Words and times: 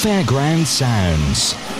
Fairground 0.00 0.66
Sounds. 0.66 1.79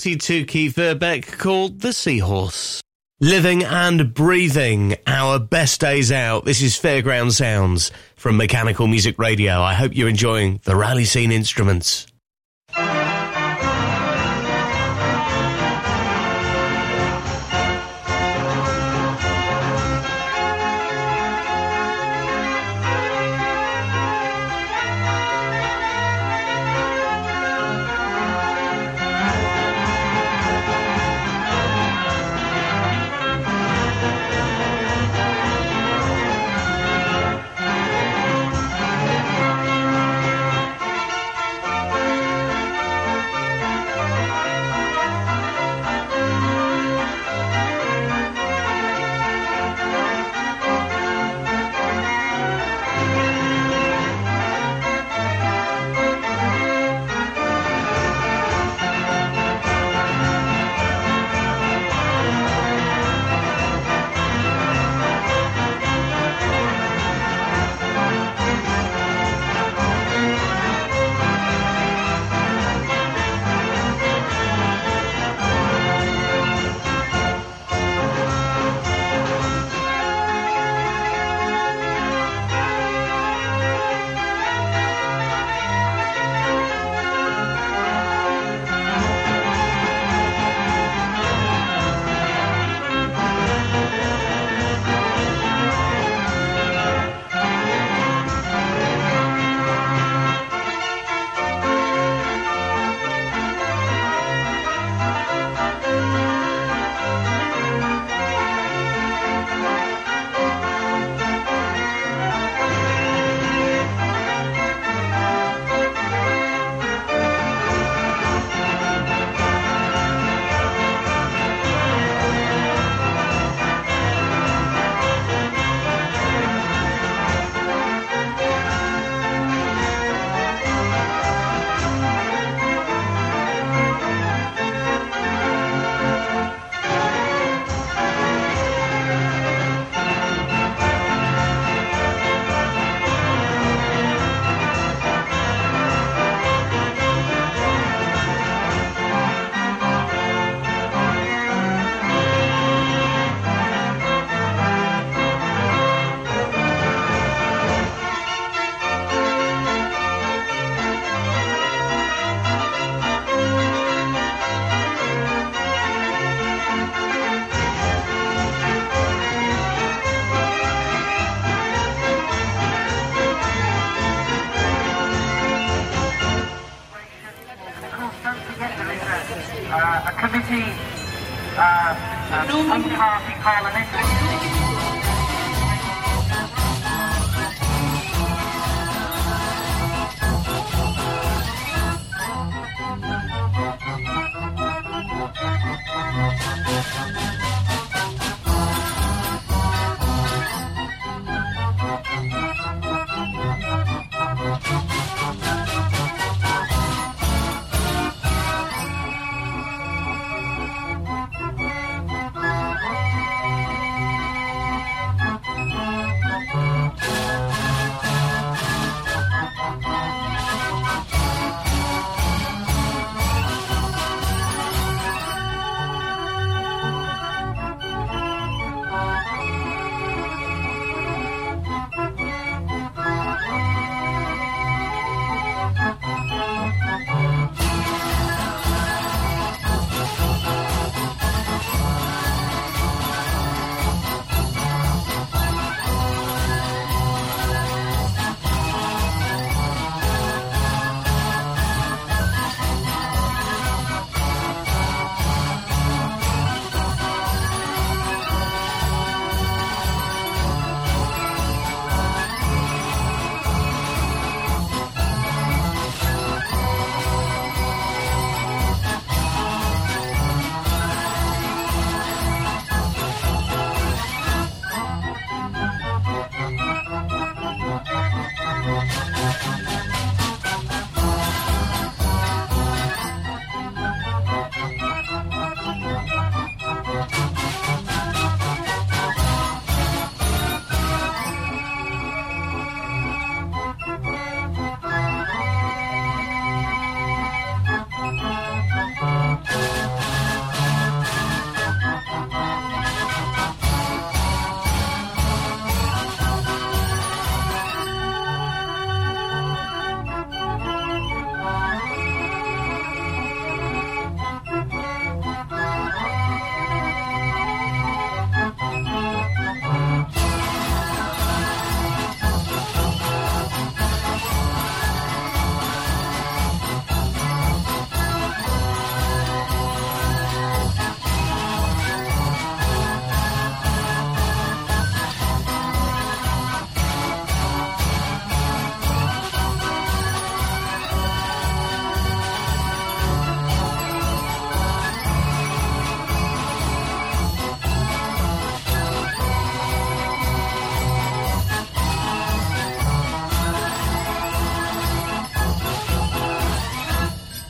42 0.00 0.46
key 0.46 0.70
Verbeeck 0.70 1.36
called 1.36 1.80
The 1.80 1.92
Seahorse. 1.92 2.80
Living 3.20 3.62
and 3.64 4.14
breathing 4.14 4.96
our 5.06 5.38
best 5.38 5.82
days 5.82 6.10
out. 6.10 6.46
This 6.46 6.62
is 6.62 6.74
Fairground 6.74 7.32
Sounds 7.32 7.92
from 8.16 8.38
Mechanical 8.38 8.86
Music 8.86 9.18
Radio. 9.18 9.60
I 9.60 9.74
hope 9.74 9.94
you're 9.94 10.08
enjoying 10.08 10.62
the 10.64 10.74
rally 10.74 11.04
scene 11.04 11.30
instruments. 11.30 12.06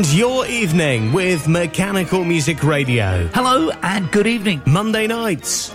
Spend 0.00 0.18
your 0.18 0.46
evening 0.46 1.12
with 1.12 1.46
Mechanical 1.46 2.24
Music 2.24 2.64
Radio. 2.64 3.28
Hello 3.34 3.70
and 3.82 4.10
good 4.10 4.26
evening. 4.26 4.62
Monday 4.64 5.06
nights, 5.06 5.74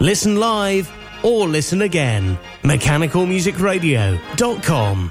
Listen 0.00 0.38
live 0.38 0.90
or 1.22 1.46
listen 1.48 1.82
again. 1.82 2.38
MechanicalMusicRadio.com. 2.62 5.10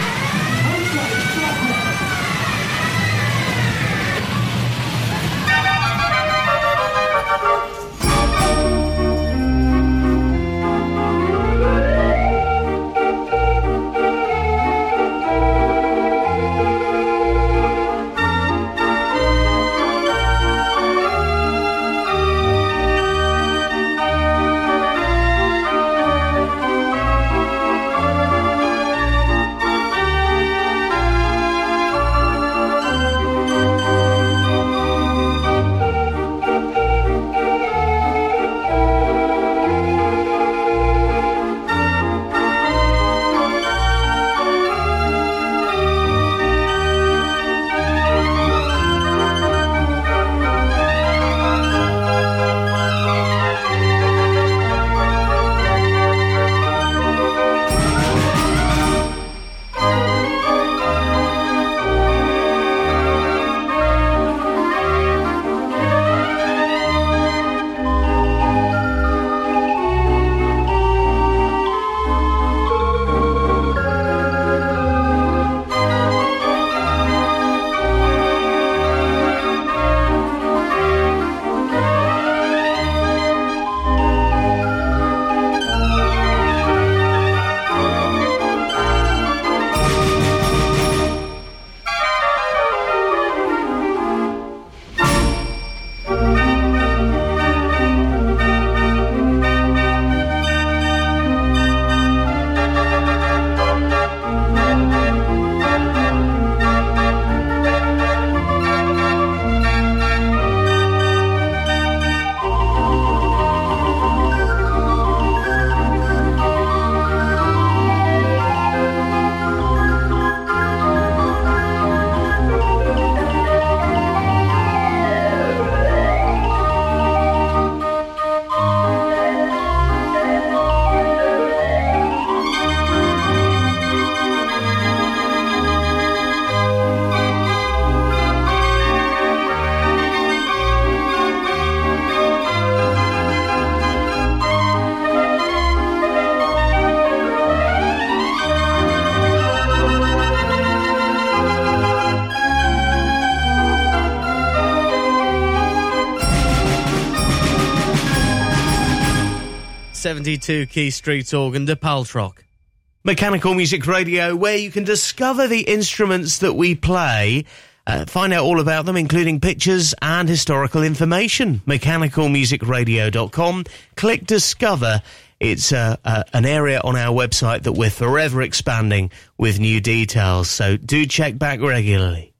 Seventy-two 160.31 160.67
Key 160.67 160.91
Street 160.91 161.33
organ 161.33 161.65
de 161.65 161.75
Paltrok. 161.75 162.43
Mechanical 163.03 163.53
Music 163.53 163.85
Radio, 163.85 164.33
where 164.33 164.55
you 164.55 164.71
can 164.71 164.85
discover 164.85 165.45
the 165.45 165.59
instruments 165.59 166.37
that 166.37 166.53
we 166.53 166.73
play, 166.73 167.43
uh, 167.85 168.05
find 168.05 168.31
out 168.31 168.45
all 168.45 168.61
about 168.61 168.85
them, 168.85 168.95
including 168.95 169.41
pictures 169.41 169.93
and 170.01 170.29
historical 170.29 170.83
information. 170.83 171.61
MechanicalMusicRadio.com. 171.67 173.65
Click 173.97 174.25
Discover. 174.25 175.01
It's 175.41 175.73
uh, 175.73 175.97
uh, 176.05 176.23
an 176.31 176.45
area 176.45 176.79
on 176.81 176.95
our 176.95 177.13
website 177.13 177.63
that 177.63 177.73
we're 177.73 177.89
forever 177.89 178.41
expanding 178.41 179.11
with 179.37 179.59
new 179.59 179.81
details, 179.81 180.49
so 180.49 180.77
do 180.77 181.05
check 181.05 181.37
back 181.37 181.59
regularly. 181.59 182.30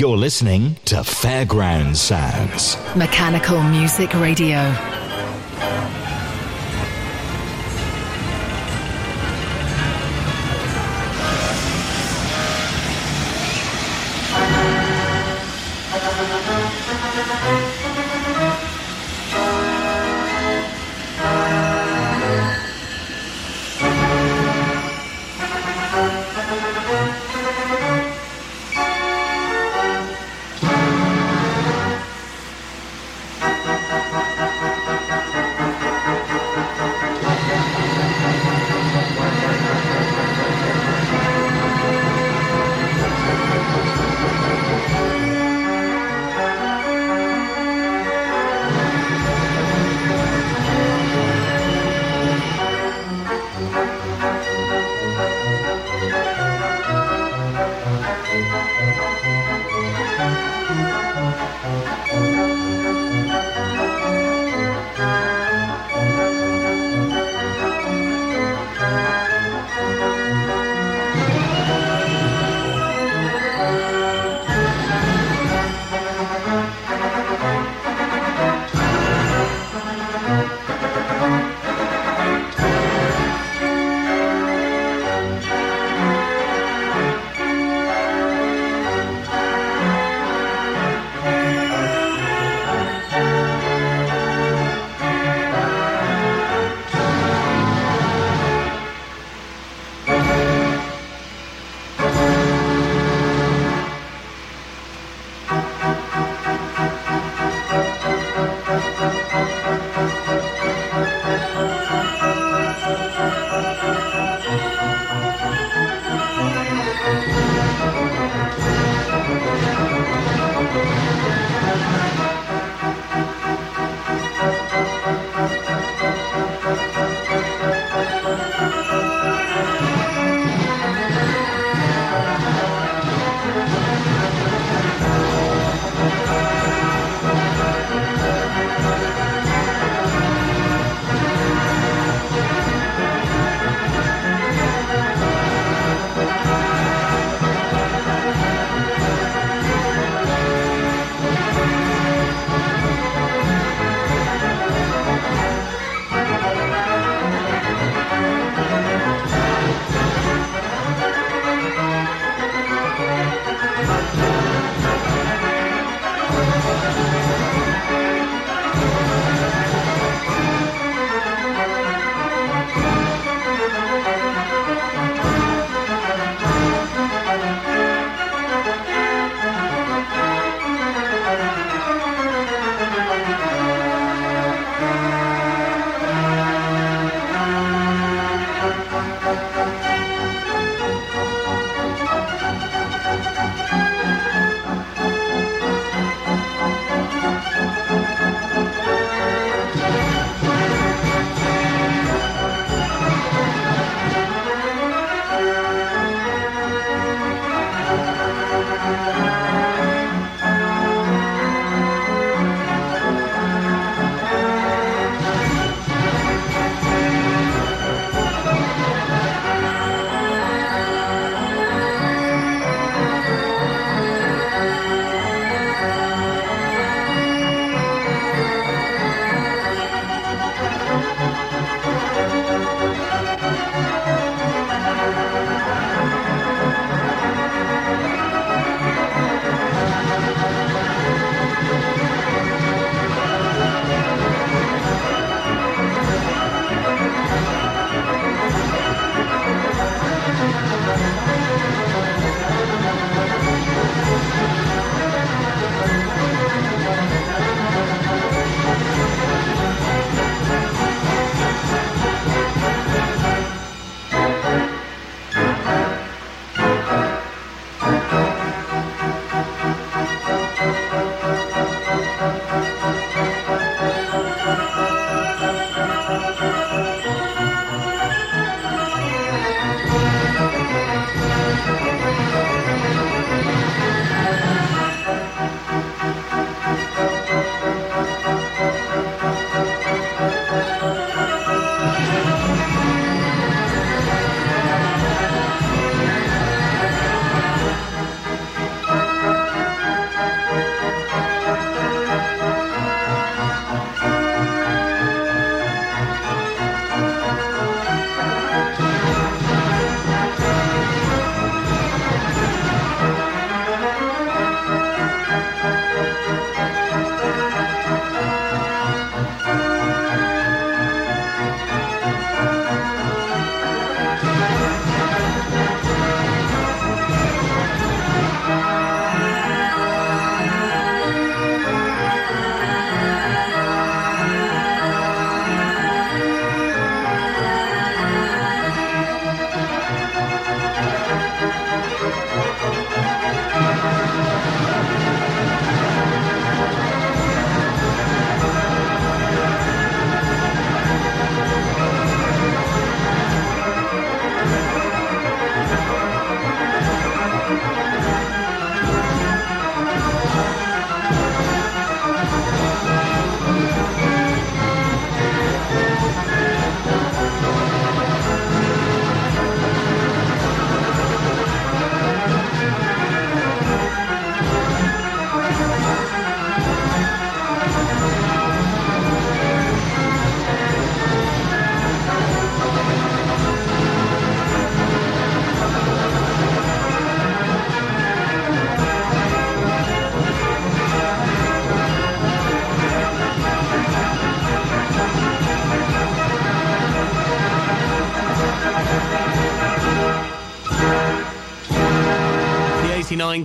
You're 0.00 0.16
listening 0.16 0.76
to 0.86 0.94
Fairground 1.02 1.94
Sounds. 1.94 2.78
Mechanical 2.96 3.62
Music 3.62 4.14
Radio. 4.14 4.99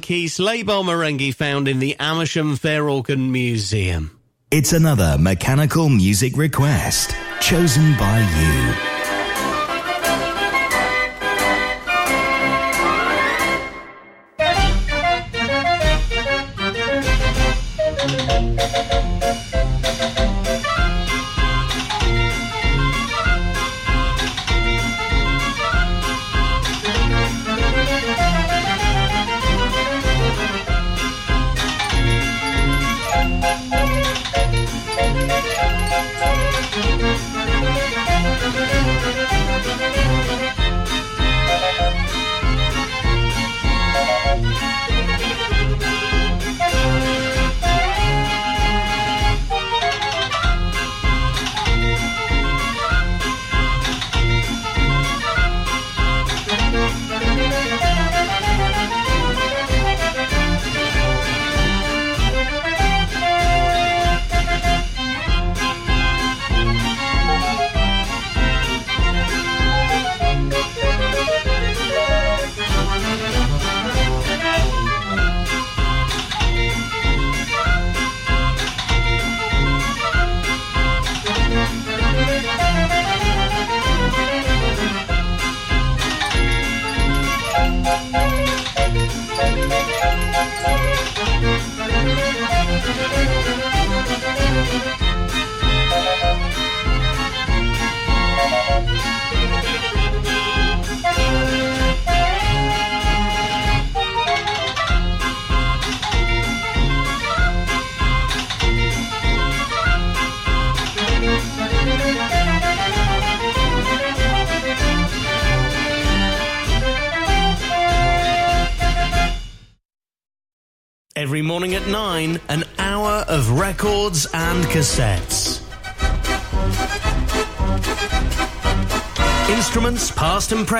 89 0.05 0.19
key 0.19 0.27
sleigh 0.27 0.63
Marenghi 0.63 1.33
found 1.33 1.67
in 1.67 1.79
the 1.79 1.95
Amersham 1.99 2.57
Fair 2.57 2.87
Organ 2.87 3.31
Museum. 3.31 4.19
It's 4.51 4.71
another 4.71 5.17
mechanical 5.19 5.89
music 5.89 6.37
request 6.37 7.15
chosen 7.41 7.97
by 7.97 8.19
you. 8.19 8.94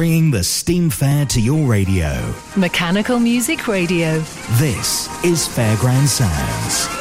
bringing 0.00 0.30
the 0.30 0.42
steam 0.42 0.88
fair 0.88 1.26
to 1.26 1.42
your 1.42 1.70
radio. 1.70 2.34
Mechanical 2.56 3.18
Music 3.18 3.68
Radio. 3.68 4.18
This 4.52 5.06
is 5.22 5.46
Fairground 5.46 6.06
Sounds. 6.06 6.99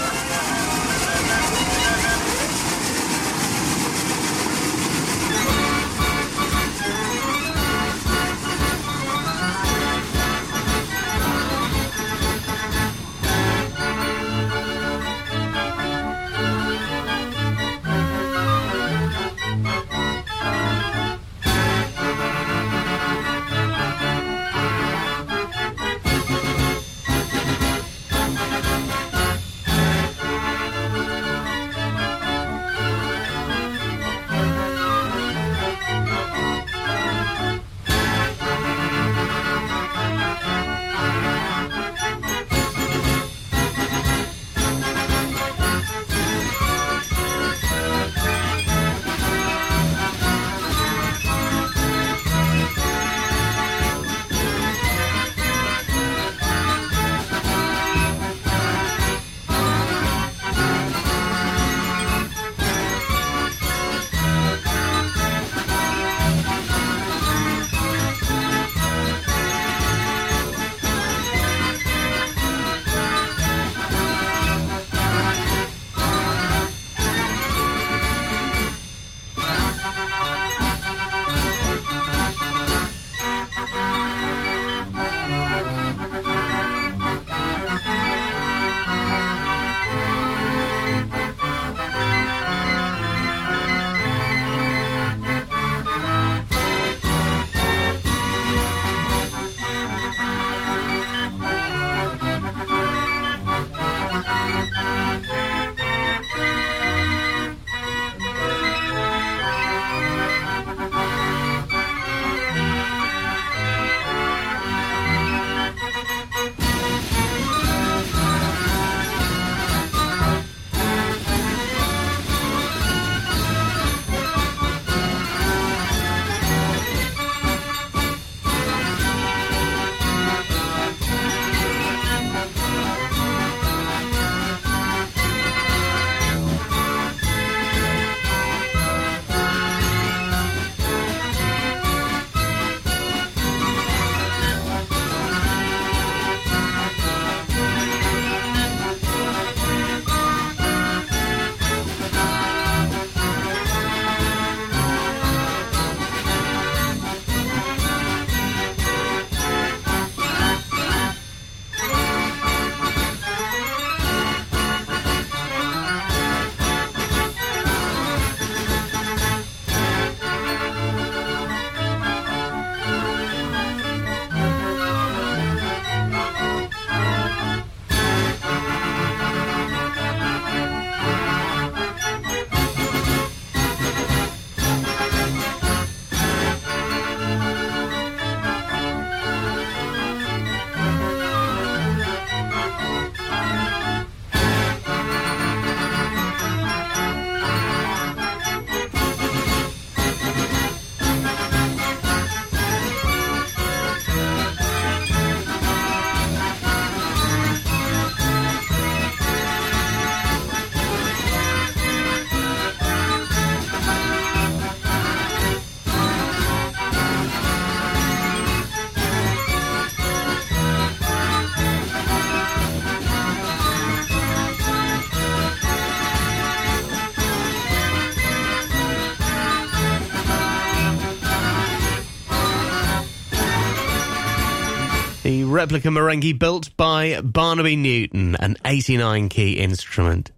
Replica 235.59 235.89
Marenghi 235.89 236.39
built 236.39 236.77
by 236.77 237.19
Barnaby 237.19 237.75
Newton, 237.75 238.37
an 238.37 238.55
89 238.63 239.27
key 239.27 239.59
instrument. 239.59 240.31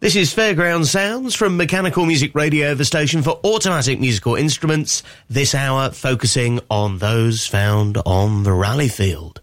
This 0.00 0.16
is 0.16 0.34
Fairground 0.34 0.86
Sounds 0.86 1.36
from 1.36 1.56
Mechanical 1.56 2.04
Music 2.04 2.34
Radio, 2.34 2.74
the 2.74 2.84
station 2.84 3.22
for 3.22 3.38
automatic 3.44 4.00
musical 4.00 4.34
instruments, 4.34 5.04
this 5.30 5.54
hour 5.54 5.92
focusing 5.92 6.58
on 6.68 6.98
those 6.98 7.46
found 7.46 7.96
on 8.04 8.42
the 8.42 8.52
rally 8.52 8.88
field. 8.88 9.40